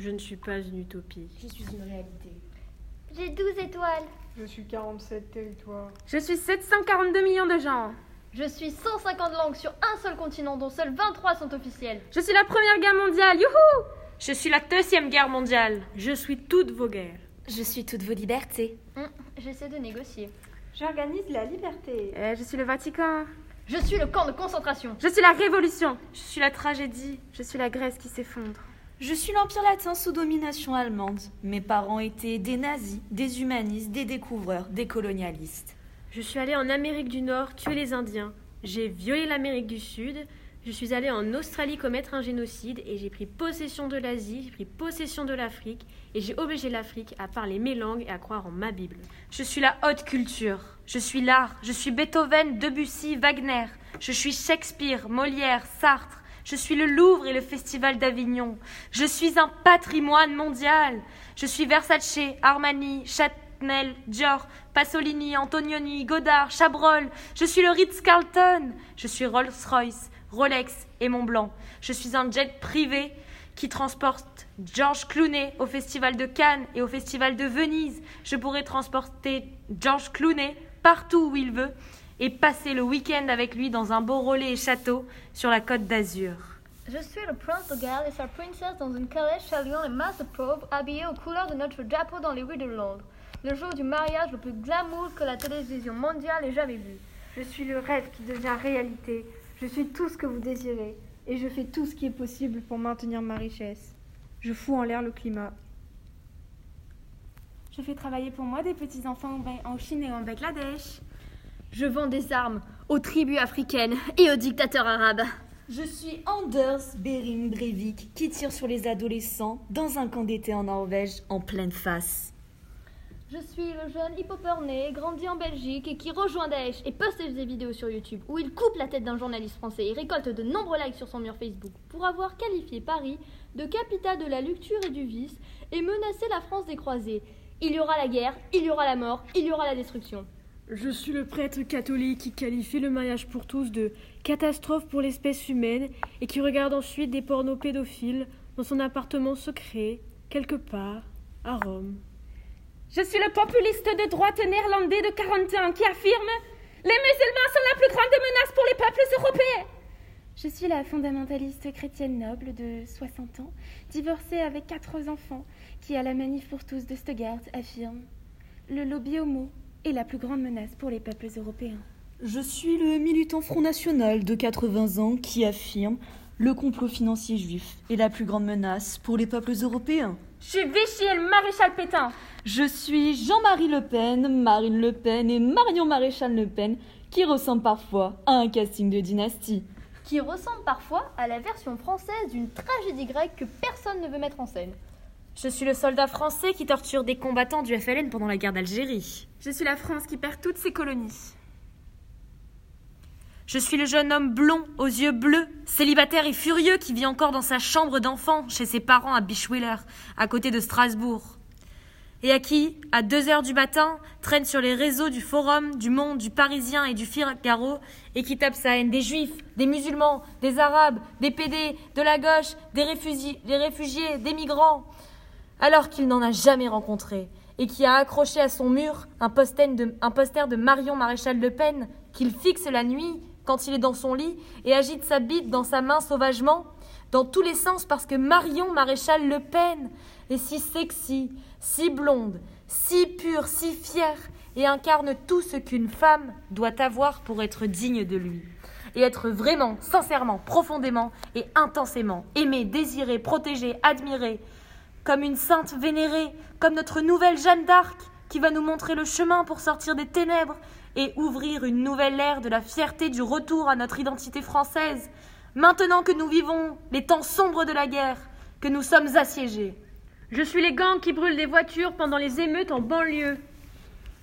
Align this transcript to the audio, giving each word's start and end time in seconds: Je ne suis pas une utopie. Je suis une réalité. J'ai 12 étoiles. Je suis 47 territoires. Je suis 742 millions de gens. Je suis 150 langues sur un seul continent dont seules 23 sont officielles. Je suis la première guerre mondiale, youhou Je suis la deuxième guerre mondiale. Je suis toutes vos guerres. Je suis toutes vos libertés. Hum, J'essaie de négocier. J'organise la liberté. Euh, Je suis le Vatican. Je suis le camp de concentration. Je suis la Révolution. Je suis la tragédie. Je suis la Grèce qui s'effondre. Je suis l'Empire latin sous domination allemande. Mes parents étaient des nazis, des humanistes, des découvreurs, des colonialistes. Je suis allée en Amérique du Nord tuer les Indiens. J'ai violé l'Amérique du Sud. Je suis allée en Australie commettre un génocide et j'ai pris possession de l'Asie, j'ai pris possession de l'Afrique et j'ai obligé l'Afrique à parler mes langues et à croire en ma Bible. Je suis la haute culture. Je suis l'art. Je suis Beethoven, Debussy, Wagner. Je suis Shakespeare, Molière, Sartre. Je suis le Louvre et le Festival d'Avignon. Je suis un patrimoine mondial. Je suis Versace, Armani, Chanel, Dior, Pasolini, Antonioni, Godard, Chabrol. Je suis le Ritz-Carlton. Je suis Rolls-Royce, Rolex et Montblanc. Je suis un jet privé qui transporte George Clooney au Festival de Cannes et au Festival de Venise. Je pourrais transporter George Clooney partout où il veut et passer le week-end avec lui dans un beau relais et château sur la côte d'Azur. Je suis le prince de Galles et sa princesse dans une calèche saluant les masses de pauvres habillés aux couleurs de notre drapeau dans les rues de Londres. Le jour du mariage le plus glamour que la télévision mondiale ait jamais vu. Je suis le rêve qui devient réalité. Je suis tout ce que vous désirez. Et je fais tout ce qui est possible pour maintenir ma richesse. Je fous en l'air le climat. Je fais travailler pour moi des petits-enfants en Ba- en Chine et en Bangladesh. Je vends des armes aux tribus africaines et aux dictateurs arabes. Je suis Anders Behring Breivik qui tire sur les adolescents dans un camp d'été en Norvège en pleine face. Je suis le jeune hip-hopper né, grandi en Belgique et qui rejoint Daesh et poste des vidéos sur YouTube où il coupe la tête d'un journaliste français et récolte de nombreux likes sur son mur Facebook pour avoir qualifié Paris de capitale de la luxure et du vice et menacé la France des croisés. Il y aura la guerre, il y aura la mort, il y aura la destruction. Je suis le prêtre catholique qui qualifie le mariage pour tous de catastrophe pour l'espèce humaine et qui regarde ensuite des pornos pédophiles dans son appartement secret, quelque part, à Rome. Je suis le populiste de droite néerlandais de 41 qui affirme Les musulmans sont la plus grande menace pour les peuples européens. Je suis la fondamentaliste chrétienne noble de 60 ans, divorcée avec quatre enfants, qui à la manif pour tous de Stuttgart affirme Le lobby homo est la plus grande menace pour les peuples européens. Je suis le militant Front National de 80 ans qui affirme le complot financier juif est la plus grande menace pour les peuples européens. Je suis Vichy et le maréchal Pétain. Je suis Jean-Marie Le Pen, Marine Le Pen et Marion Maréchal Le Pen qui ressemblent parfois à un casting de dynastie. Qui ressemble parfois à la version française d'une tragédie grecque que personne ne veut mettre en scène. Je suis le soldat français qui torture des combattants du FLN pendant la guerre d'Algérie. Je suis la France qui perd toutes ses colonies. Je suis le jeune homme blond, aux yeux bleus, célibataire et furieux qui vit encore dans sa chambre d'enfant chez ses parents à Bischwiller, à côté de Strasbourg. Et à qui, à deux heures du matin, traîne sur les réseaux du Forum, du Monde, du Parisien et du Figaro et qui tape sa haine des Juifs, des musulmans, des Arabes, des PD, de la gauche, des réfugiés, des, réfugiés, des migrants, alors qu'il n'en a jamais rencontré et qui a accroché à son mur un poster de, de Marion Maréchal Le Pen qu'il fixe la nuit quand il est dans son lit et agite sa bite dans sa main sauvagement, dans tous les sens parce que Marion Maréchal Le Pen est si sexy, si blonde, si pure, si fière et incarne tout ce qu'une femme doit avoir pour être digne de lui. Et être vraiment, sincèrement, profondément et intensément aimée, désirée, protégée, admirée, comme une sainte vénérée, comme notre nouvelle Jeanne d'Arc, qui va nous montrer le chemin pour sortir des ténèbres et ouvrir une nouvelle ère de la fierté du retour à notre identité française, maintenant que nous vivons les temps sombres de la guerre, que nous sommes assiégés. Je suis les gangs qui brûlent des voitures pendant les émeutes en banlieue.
Je 0.00 0.08
ne 0.08 0.16
suis 0.18 0.36
pas 0.36 0.56
une 0.58 0.78
utopie. 0.80 1.28
Je 1.42 1.46
suis 1.48 1.64
une 1.74 1.82
réalité. 1.82 2.32
J'ai 3.14 3.28
12 3.28 3.46
étoiles. 3.58 4.04
Je 4.38 4.44
suis 4.46 4.64
47 4.64 5.30
territoires. 5.30 5.90
Je 6.06 6.16
suis 6.16 6.38
742 6.38 7.22
millions 7.22 7.44
de 7.44 7.58
gens. 7.58 7.92
Je 8.32 8.44
suis 8.48 8.70
150 8.70 9.32
langues 9.34 9.56
sur 9.56 9.72
un 9.72 9.98
seul 9.98 10.16
continent 10.16 10.56
dont 10.56 10.70
seules 10.70 10.94
23 10.94 11.34
sont 11.34 11.52
officielles. 11.52 12.00
Je 12.12 12.20
suis 12.20 12.32
la 12.32 12.44
première 12.44 12.78
guerre 12.80 12.94
mondiale, 12.94 13.36
youhou 13.38 13.84
Je 14.18 14.32
suis 14.32 14.48
la 14.48 14.60
deuxième 14.60 15.10
guerre 15.10 15.28
mondiale. 15.28 15.82
Je 15.96 16.12
suis 16.12 16.38
toutes 16.38 16.70
vos 16.70 16.88
guerres. 16.88 17.18
Je 17.46 17.62
suis 17.62 17.84
toutes 17.84 18.02
vos 18.02 18.14
libertés. 18.14 18.78
Hum, 18.96 19.10
J'essaie 19.36 19.68
de 19.68 19.76
négocier. 19.76 20.30
J'organise 20.72 21.28
la 21.28 21.44
liberté. 21.44 22.12
Euh, 22.16 22.34
Je 22.38 22.42
suis 22.42 22.56
le 22.56 22.64
Vatican. 22.64 23.26
Je 23.66 23.76
suis 23.76 23.98
le 23.98 24.06
camp 24.06 24.24
de 24.26 24.32
concentration. 24.32 24.96
Je 24.98 25.08
suis 25.08 25.20
la 25.20 25.32
Révolution. 25.32 25.98
Je 26.14 26.20
suis 26.20 26.40
la 26.40 26.50
tragédie. 26.50 27.20
Je 27.34 27.42
suis 27.42 27.58
la 27.58 27.68
Grèce 27.68 27.98
qui 27.98 28.08
s'effondre. 28.08 28.60
Je 29.00 29.14
suis 29.14 29.32
l'Empire 29.32 29.62
latin 29.62 29.94
sous 29.94 30.12
domination 30.12 30.74
allemande. 30.74 31.20
Mes 31.42 31.62
parents 31.62 32.00
étaient 32.00 32.36
des 32.36 32.58
nazis, 32.58 33.00
des 33.10 33.40
humanistes, 33.40 33.90
des 33.90 34.04
découvreurs, 34.04 34.68
des 34.68 34.86
colonialistes. 34.86 35.74
Je 36.10 36.20
suis 36.20 36.38
allée 36.38 36.54
en 36.54 36.68
Amérique 36.68 37.08
du 37.08 37.22
Nord 37.22 37.54
tuer 37.54 37.74
les 37.74 37.94
Indiens. 37.94 38.34
J'ai 38.62 38.88
violé 38.88 39.24
l'Amérique 39.24 39.66
du 39.66 39.80
Sud. 39.80 40.26
Je 40.66 40.70
suis 40.70 40.92
allée 40.92 41.10
en 41.10 41.32
Australie 41.32 41.78
commettre 41.78 42.12
un 42.12 42.20
génocide 42.20 42.82
et 42.84 42.98
j'ai 42.98 43.08
pris 43.08 43.24
possession 43.24 43.88
de 43.88 43.96
l'Asie, 43.96 44.42
j'ai 44.44 44.50
pris 44.50 44.66
possession 44.66 45.24
de 45.24 45.32
l'Afrique 45.32 45.86
et 46.14 46.20
j'ai 46.20 46.38
obligé 46.38 46.68
l'Afrique 46.68 47.14
à 47.18 47.26
parler 47.26 47.58
mes 47.58 47.74
langues 47.74 48.04
et 48.06 48.10
à 48.10 48.18
croire 48.18 48.46
en 48.46 48.50
ma 48.50 48.70
Bible. 48.70 48.96
Je 49.30 49.42
suis 49.42 49.62
la 49.62 49.78
haute 49.82 50.04
culture. 50.04 50.60
Je 50.84 50.98
suis 50.98 51.22
l'art. 51.22 51.56
Je 51.62 51.72
suis 51.72 51.90
Beethoven, 51.90 52.58
Debussy, 52.58 53.16
Wagner. 53.16 53.64
Je 53.98 54.12
suis 54.12 54.32
Shakespeare, 54.32 55.08
Molière, 55.08 55.64
Sartre. 55.78 56.19
Je 56.44 56.56
suis 56.56 56.74
le 56.74 56.86
Louvre 56.86 57.26
et 57.26 57.32
le 57.32 57.40
Festival 57.40 57.98
d'Avignon. 57.98 58.58
Je 58.90 59.04
suis 59.04 59.38
un 59.38 59.48
patrimoine 59.64 60.34
mondial. 60.34 61.00
Je 61.36 61.46
suis 61.46 61.66
Versace, 61.66 62.18
Armani, 62.42 63.04
Chanel, 63.06 63.94
Dior, 64.06 64.46
Pasolini, 64.74 65.36
Antonioni, 65.36 66.04
Godard, 66.04 66.50
Chabrol. 66.50 67.10
Je 67.34 67.44
suis 67.44 67.62
le 67.62 67.70
Ritz-Carlton. 67.70 68.72
Je 68.96 69.06
suis 69.06 69.26
Rolls-Royce, 69.26 70.10
Rolex 70.30 70.86
et 71.00 71.08
Montblanc. 71.08 71.52
Je 71.80 71.92
suis 71.92 72.16
un 72.16 72.30
jet 72.30 72.58
privé 72.60 73.12
qui 73.54 73.68
transporte 73.68 74.46
George 74.64 75.06
Clooney 75.06 75.54
au 75.58 75.66
Festival 75.66 76.16
de 76.16 76.24
Cannes 76.24 76.64
et 76.74 76.80
au 76.80 76.88
Festival 76.88 77.36
de 77.36 77.44
Venise. 77.44 78.00
Je 78.24 78.36
pourrais 78.36 78.62
transporter 78.62 79.44
George 79.78 80.12
Clooney 80.12 80.56
partout 80.82 81.30
où 81.30 81.36
il 81.36 81.52
veut 81.52 81.70
et 82.20 82.30
passer 82.30 82.74
le 82.74 82.82
week-end 82.82 83.26
avec 83.28 83.54
lui 83.54 83.70
dans 83.70 83.92
un 83.92 84.00
beau 84.02 84.20
relais 84.20 84.52
et 84.52 84.56
château 84.56 85.06
sur 85.32 85.50
la 85.50 85.60
côte 85.60 85.86
d'Azur. 85.86 86.34
Je 86.86 86.98
suis 86.98 87.20
le 87.26 87.34
prince 87.34 87.68
de 87.68 87.80
Galles 87.80 88.04
et 88.08 88.12
sa 88.12 88.26
princesse 88.26 88.76
dans 88.78 88.92
une 88.94 89.06
calèche 89.08 89.42
saluant 89.44 89.82
les 89.82 89.88
masses 89.88 90.18
de 90.18 90.24
pauvres 90.24 90.68
habillés 90.70 91.06
aux 91.06 91.14
couleurs 91.14 91.46
de 91.50 91.54
notre 91.54 91.82
drapeau 91.82 92.20
dans 92.20 92.32
les 92.32 92.42
rues 92.42 92.56
de 92.58 92.64
Londres. 92.66 93.04
Le 93.42 93.54
jour 93.54 93.70
du 93.72 93.82
mariage 93.82 94.30
le 94.32 94.38
plus 94.38 94.52
glamour 94.52 95.14
que 95.14 95.24
la 95.24 95.36
télévision 95.36 95.94
mondiale 95.94 96.44
ait 96.44 96.52
jamais 96.52 96.76
vu. 96.76 96.98
Je 97.36 97.42
suis 97.42 97.64
le 97.64 97.78
rêve 97.78 98.10
qui 98.10 98.22
devient 98.24 98.56
réalité. 98.60 99.24
Je 99.60 99.66
suis 99.66 99.86
tout 99.86 100.08
ce 100.08 100.16
que 100.18 100.26
vous 100.26 100.40
désirez. 100.40 100.94
Et 101.26 101.36
je 101.38 101.48
fais 101.48 101.64
tout 101.64 101.86
ce 101.86 101.94
qui 101.94 102.06
est 102.06 102.10
possible 102.10 102.60
pour 102.62 102.76
maintenir 102.78 103.22
ma 103.22 103.36
richesse. 103.36 103.94
Je 104.40 104.52
fous 104.52 104.74
en 104.74 104.82
l'air 104.82 105.00
le 105.00 105.12
climat. 105.12 105.52
Je 107.76 107.82
fais 107.82 107.94
travailler 107.94 108.30
pour 108.30 108.44
moi 108.44 108.62
des 108.62 108.74
petits-enfants 108.74 109.36
en 109.36 109.38
Ba- 109.38 109.50
en 109.64 109.78
Chine 109.78 110.02
et 110.02 110.12
en 110.12 110.20
Bangladesh. 110.22 111.00
Je 111.72 111.86
vends 111.86 112.08
des 112.08 112.32
armes 112.32 112.60
aux 112.88 112.98
tribus 112.98 113.38
africaines 113.38 113.94
et 114.18 114.28
aux 114.32 114.36
dictateurs 114.36 114.88
arabes. 114.88 115.22
Je 115.68 115.84
suis 115.84 116.20
Anders 116.26 116.96
Behring 116.98 117.48
Breivik 117.48 118.12
qui 118.12 118.28
tire 118.28 118.50
sur 118.50 118.66
les 118.66 118.88
adolescents 118.88 119.64
dans 119.70 119.96
un 119.96 120.08
camp 120.08 120.24
d'été 120.24 120.52
en 120.52 120.64
Norvège 120.64 121.22
en 121.28 121.38
pleine 121.38 121.70
face. 121.70 122.34
Je 123.32 123.38
suis 123.38 123.72
le 123.72 123.88
jeune 123.92 124.18
hip-hopper 124.18 124.66
né, 124.66 124.90
grandi 124.92 125.28
en 125.28 125.36
Belgique 125.36 125.86
et 125.86 125.96
qui 125.96 126.10
rejoint 126.10 126.48
Daesh 126.48 126.82
et 126.84 126.90
poste 126.90 127.22
des 127.22 127.44
vidéos 127.44 127.72
sur 127.72 127.88
YouTube 127.88 128.22
où 128.26 128.40
il 128.40 128.52
coupe 128.52 128.74
la 128.76 128.88
tête 128.88 129.04
d'un 129.04 129.16
journaliste 129.16 129.54
français 129.54 129.86
et 129.86 129.92
récolte 129.92 130.28
de 130.28 130.42
nombreux 130.42 130.78
likes 130.84 130.96
sur 130.96 131.06
son 131.06 131.20
mur 131.20 131.36
Facebook 131.36 131.72
pour 131.88 132.04
avoir 132.04 132.36
qualifié 132.36 132.80
Paris 132.80 133.16
de 133.54 133.64
capitale 133.66 134.18
de 134.18 134.26
la 134.26 134.40
luxure 134.40 134.80
et 134.84 134.90
du 134.90 135.04
vice 135.04 135.38
et 135.70 135.82
menacé 135.82 136.26
la 136.30 136.40
France 136.40 136.66
des 136.66 136.74
croisés. 136.74 137.22
Il 137.60 137.70
y 137.72 137.78
aura 137.78 137.96
la 137.96 138.08
guerre, 138.08 138.34
il 138.52 138.64
y 138.64 138.70
aura 138.70 138.86
la 138.86 138.96
mort, 138.96 139.22
il 139.36 139.46
y 139.46 139.52
aura 139.52 139.66
la 139.66 139.76
destruction. 139.76 140.26
Je 140.72 140.88
suis 140.88 141.10
le 141.10 141.26
prêtre 141.26 141.60
catholique 141.62 142.18
qui 142.18 142.30
qualifie 142.30 142.78
le 142.78 142.90
mariage 142.90 143.26
pour 143.26 143.44
tous 143.44 143.72
de 143.72 143.92
catastrophe 144.22 144.86
pour 144.86 145.00
l'espèce 145.00 145.48
humaine 145.48 145.88
et 146.20 146.28
qui 146.28 146.40
regarde 146.40 146.72
ensuite 146.72 147.10
des 147.10 147.22
pornos 147.22 147.58
pédophiles 147.58 148.28
dans 148.56 148.62
son 148.62 148.78
appartement 148.78 149.34
secret, 149.34 149.98
quelque 150.28 150.54
part, 150.54 151.02
à 151.42 151.56
Rome. 151.56 151.98
Je 152.88 153.02
suis 153.02 153.18
le 153.18 153.32
populiste 153.32 153.84
de 153.84 154.10
droite 154.10 154.38
néerlandais 154.38 155.02
de 155.02 155.12
41 155.12 155.72
qui 155.72 155.82
affirme 155.82 156.30
Les 156.84 156.90
musulmans 156.90 157.50
sont 157.52 157.66
la 157.72 157.80
plus 157.80 157.92
grande 157.92 158.06
menace 158.12 158.54
pour 158.54 158.64
les 158.68 158.78
peuples 158.78 159.14
européens. 159.18 159.66
Je 160.36 160.46
suis 160.46 160.68
la 160.68 160.84
fondamentaliste 160.84 161.72
chrétienne 161.72 162.20
noble 162.20 162.54
de 162.54 162.86
60 162.86 163.40
ans, 163.40 163.52
divorcée 163.90 164.38
avec 164.38 164.68
quatre 164.68 165.08
enfants, 165.08 165.44
qui 165.80 165.96
à 165.96 166.04
la 166.04 166.14
manif 166.14 166.48
pour 166.48 166.64
tous 166.64 166.86
de 166.86 166.94
Stuttgart 166.94 167.40
affirme 167.54 168.02
Le 168.68 168.84
lobby 168.84 169.18
homo 169.18 169.50
est 169.84 169.92
la 169.92 170.04
plus 170.04 170.18
grande 170.18 170.42
menace 170.42 170.70
pour 170.78 170.90
les 170.90 171.00
peuples 171.00 171.28
européens. 171.36 171.78
Je 172.22 172.40
suis 172.40 172.76
le 172.76 172.98
militant 172.98 173.40
Front 173.40 173.62
National 173.62 174.24
de 174.24 174.34
80 174.34 174.98
ans 175.02 175.16
qui 175.16 175.44
affirme 175.44 175.96
le 176.36 176.54
complot 176.54 176.88
financier 176.88 177.36
juif 177.36 177.76
est 177.90 177.96
la 177.96 178.08
plus 178.08 178.24
grande 178.24 178.44
menace 178.44 178.96
pour 178.96 179.18
les 179.18 179.26
peuples 179.26 179.52
européens. 179.62 180.16
Je 180.40 180.48
suis 180.48 180.64
Vichy 180.64 181.04
et 181.04 181.14
le 181.14 181.28
maréchal 181.28 181.74
Pétain. 181.76 182.12
Je 182.46 182.66
suis 182.66 183.14
Jean-Marie 183.14 183.68
Le 183.68 183.82
Pen, 183.82 184.42
Marine 184.42 184.80
Le 184.80 184.92
Pen 184.92 185.30
et 185.30 185.38
Marion 185.38 185.84
Maréchal 185.84 186.34
Le 186.34 186.46
Pen 186.46 186.78
qui 187.10 187.24
ressemblent 187.24 187.62
parfois 187.62 188.16
à 188.24 188.32
un 188.32 188.48
casting 188.48 188.88
de 188.88 189.00
dynastie. 189.00 189.62
Qui 190.04 190.20
ressemble 190.20 190.64
parfois 190.64 191.12
à 191.18 191.28
la 191.28 191.40
version 191.40 191.76
française 191.76 192.30
d'une 192.30 192.48
tragédie 192.48 193.04
grecque 193.04 193.36
que 193.36 193.44
personne 193.60 194.00
ne 194.00 194.08
veut 194.08 194.18
mettre 194.18 194.40
en 194.40 194.46
scène. 194.46 194.72
Je 195.36 195.48
suis 195.48 195.64
le 195.64 195.74
soldat 195.74 196.06
français 196.06 196.52
qui 196.52 196.66
torture 196.66 197.04
des 197.04 197.16
combattants 197.16 197.62
du 197.62 197.78
FLN 197.78 198.10
pendant 198.10 198.26
la 198.26 198.36
guerre 198.36 198.52
d'Algérie. 198.52 199.26
Je 199.40 199.50
suis 199.50 199.64
la 199.64 199.76
France 199.76 200.06
qui 200.06 200.16
perd 200.16 200.40
toutes 200.40 200.58
ses 200.58 200.72
colonies. 200.72 201.34
Je 203.46 203.58
suis 203.58 203.76
le 203.76 203.86
jeune 203.86 204.12
homme 204.12 204.32
blond, 204.32 204.62
aux 204.78 204.86
yeux 204.86 205.12
bleus, 205.12 205.48
célibataire 205.66 206.26
et 206.26 206.32
furieux 206.32 206.76
qui 206.76 206.92
vit 206.92 207.06
encore 207.06 207.32
dans 207.32 207.42
sa 207.42 207.58
chambre 207.58 207.98
d'enfant 207.98 208.48
chez 208.48 208.64
ses 208.64 208.80
parents 208.80 209.14
à 209.14 209.20
Bischwiller, 209.20 209.74
à 210.16 210.28
côté 210.28 210.50
de 210.50 210.60
Strasbourg. 210.60 211.22
Et 212.22 212.32
à 212.32 212.38
qui, 212.38 212.76
à 212.92 213.02
deux 213.02 213.28
heures 213.28 213.42
du 213.42 213.54
matin, 213.54 213.98
traîne 214.20 214.44
sur 214.44 214.60
les 214.60 214.74
réseaux 214.74 215.08
du 215.08 215.22
Forum, 215.22 215.76
du 215.76 215.88
Monde, 215.88 216.18
du 216.18 216.28
Parisien 216.30 216.84
et 216.84 216.92
du 216.92 217.06
Figaro 217.06 217.78
et 218.14 218.22
qui 218.22 218.36
tape 218.36 218.54
sa 218.54 218.76
haine 218.76 218.90
des 218.90 219.00
Juifs, 219.00 219.32
des 219.56 219.66
musulmans, 219.66 220.22
des 220.42 220.58
Arabes, 220.58 221.00
des 221.20 221.30
PD, 221.30 221.76
de 221.96 222.02
la 222.02 222.18
gauche, 222.18 222.54
des 222.74 222.84
réfugiés, 222.84 223.40
des, 223.46 223.56
réfugiés, 223.56 224.18
des 224.18 224.34
migrants, 224.34 224.84
alors 225.60 225.88
qu'il 225.88 226.08
n'en 226.08 226.22
a 226.22 226.32
jamais 226.32 226.68
rencontré 226.68 227.28
et 227.58 227.66
qui 227.66 227.84
a 227.84 227.94
accroché 227.94 228.40
à 228.40 228.48
son 228.48 228.70
mur 228.70 229.06
un 229.20 229.28
poster 229.28 229.68
de, 229.68 229.84
de 229.84 230.56
Marion 230.56 230.96
Maréchal 230.96 231.38
Le 231.38 231.50
Pen 231.50 231.88
qu'il 232.12 232.32
fixe 232.34 232.64
la 232.64 232.82
nuit 232.82 233.20
quand 233.44 233.66
il 233.66 233.74
est 233.74 233.78
dans 233.78 233.94
son 233.94 234.14
lit 234.14 234.36
et 234.64 234.74
agite 234.74 235.04
sa 235.04 235.18
bite 235.18 235.50
dans 235.50 235.64
sa 235.64 235.82
main 235.82 236.00
sauvagement, 236.00 236.64
dans 237.12 237.24
tous 237.24 237.42
les 237.42 237.54
sens 237.54 237.84
parce 237.84 238.06
que 238.06 238.14
Marion 238.14 238.72
Maréchal 238.72 239.28
Le 239.28 239.40
Pen 239.40 239.90
est 240.30 240.38
si 240.38 240.58
sexy, 240.58 241.30
si 241.60 241.90
blonde, 241.90 242.40
si 242.66 243.06
pure, 243.06 243.46
si 243.46 243.72
fière 243.72 244.18
et 244.56 244.66
incarne 244.66 245.14
tout 245.26 245.42
ce 245.42 245.56
qu'une 245.56 245.88
femme 245.88 246.32
doit 246.50 246.80
avoir 246.80 247.20
pour 247.20 247.42
être 247.42 247.66
digne 247.66 248.04
de 248.04 248.16
lui. 248.16 248.42
Et 248.96 249.02
être 249.02 249.28
vraiment, 249.28 249.76
sincèrement, 249.80 250.40
profondément 250.44 251.12
et 251.36 251.44
intensément 251.54 252.24
aimée, 252.34 252.64
désirée, 252.64 253.20
protégée, 253.20 253.76
admirée, 253.84 254.40
comme 255.04 255.22
une 255.22 255.36
sainte 255.36 255.74
vénérée, 255.74 256.32
comme 256.58 256.74
notre 256.74 257.00
nouvelle 257.00 257.38
Jeanne 257.38 257.64
d'Arc, 257.64 257.98
qui 258.28 258.38
va 258.38 258.50
nous 258.50 258.62
montrer 258.62 258.94
le 258.94 259.04
chemin 259.04 259.44
pour 259.44 259.60
sortir 259.60 259.94
des 259.94 260.06
ténèbres 260.06 260.56
et 260.96 261.12
ouvrir 261.16 261.64
une 261.64 261.82
nouvelle 261.82 262.18
ère 262.20 262.40
de 262.40 262.48
la 262.48 262.60
fierté 262.60 263.08
du 263.08 263.22
retour 263.22 263.68
à 263.68 263.76
notre 263.76 263.98
identité 263.98 264.42
française, 264.42 265.10
maintenant 265.54 266.02
que 266.02 266.12
nous 266.12 266.28
vivons 266.28 266.78
les 266.92 267.06
temps 267.06 267.22
sombres 267.22 267.64
de 267.64 267.72
la 267.72 267.86
guerre, 267.86 268.18
que 268.60 268.68
nous 268.68 268.82
sommes 268.82 269.16
assiégés. 269.16 269.74
Je 270.30 270.42
suis 270.42 270.62
les 270.62 270.74
gangs 270.74 271.00
qui 271.00 271.12
brûlent 271.12 271.36
des 271.36 271.46
voitures 271.46 271.94
pendant 271.94 272.18
les 272.18 272.40
émeutes 272.40 272.70
en 272.70 272.80
banlieue. 272.80 273.38